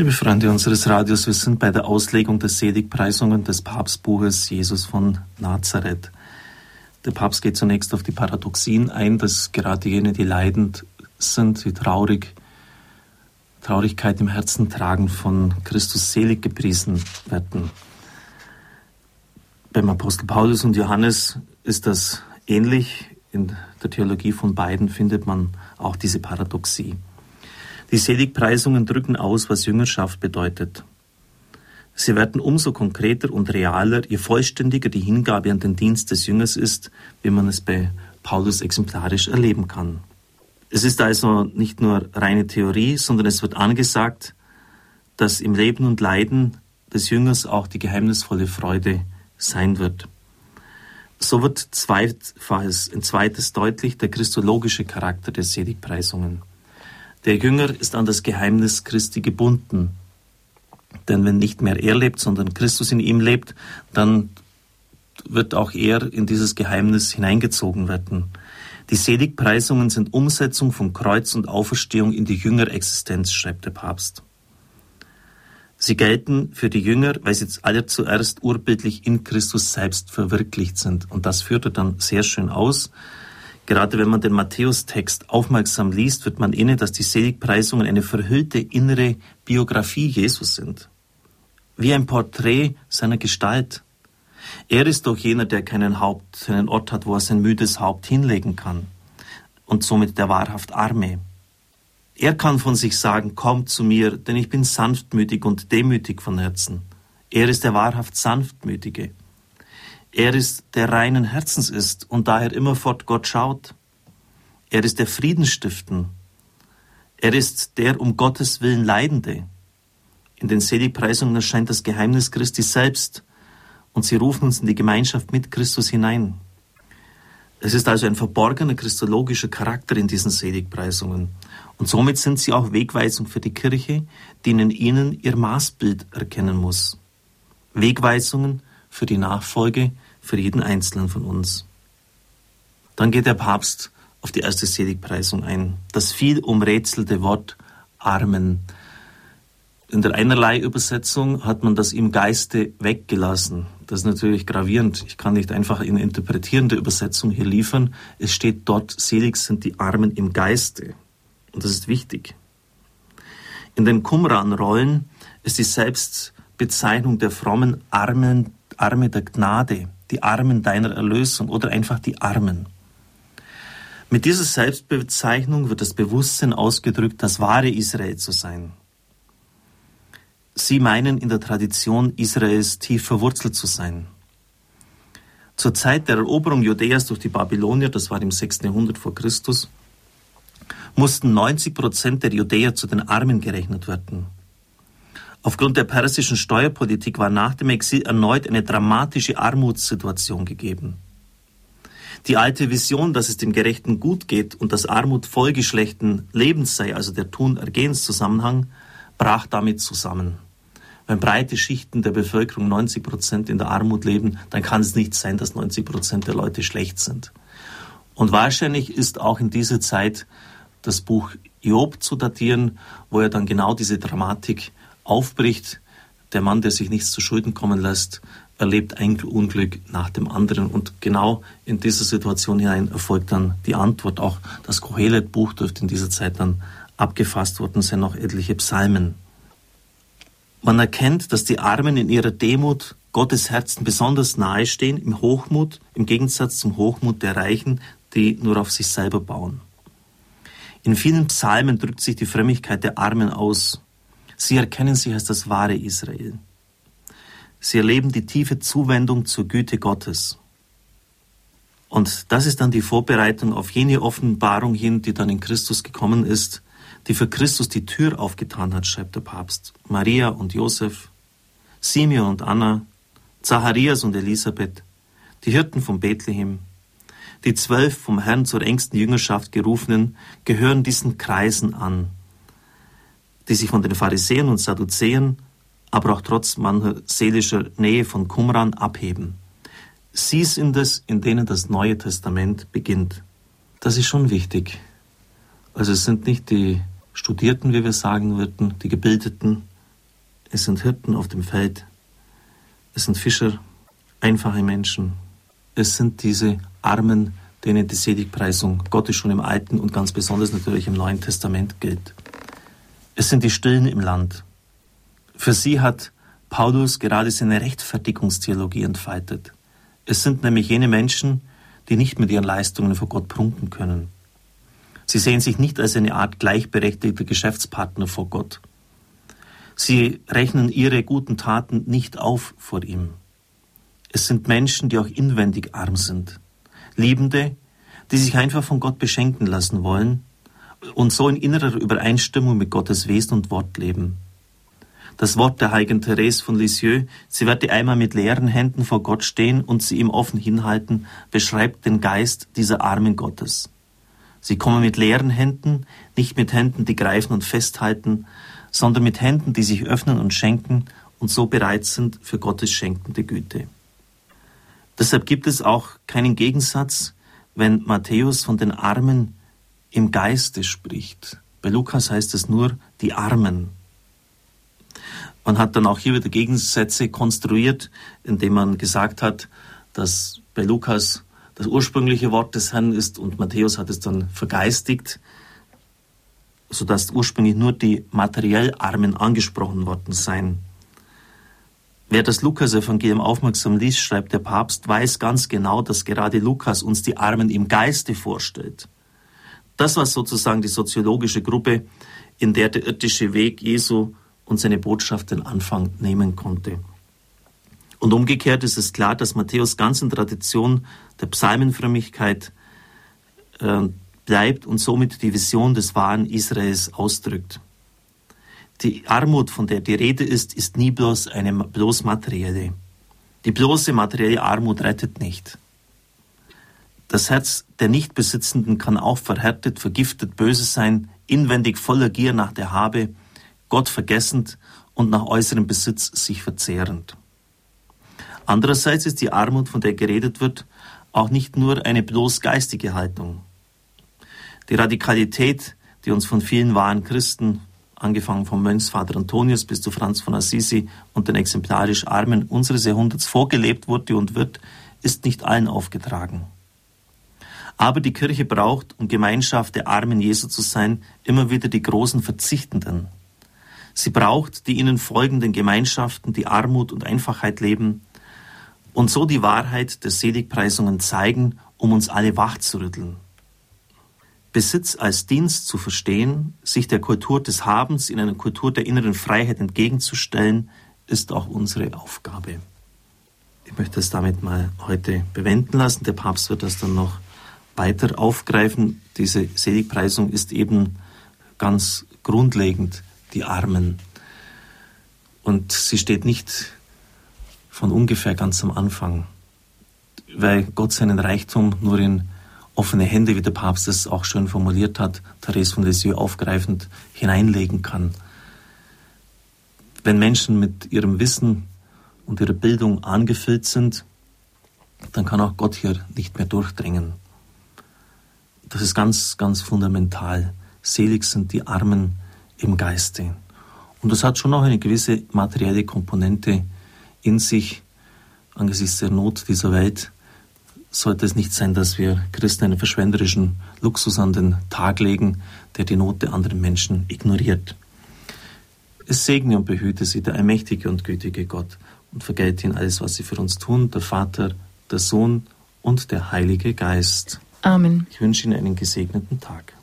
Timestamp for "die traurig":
11.66-12.34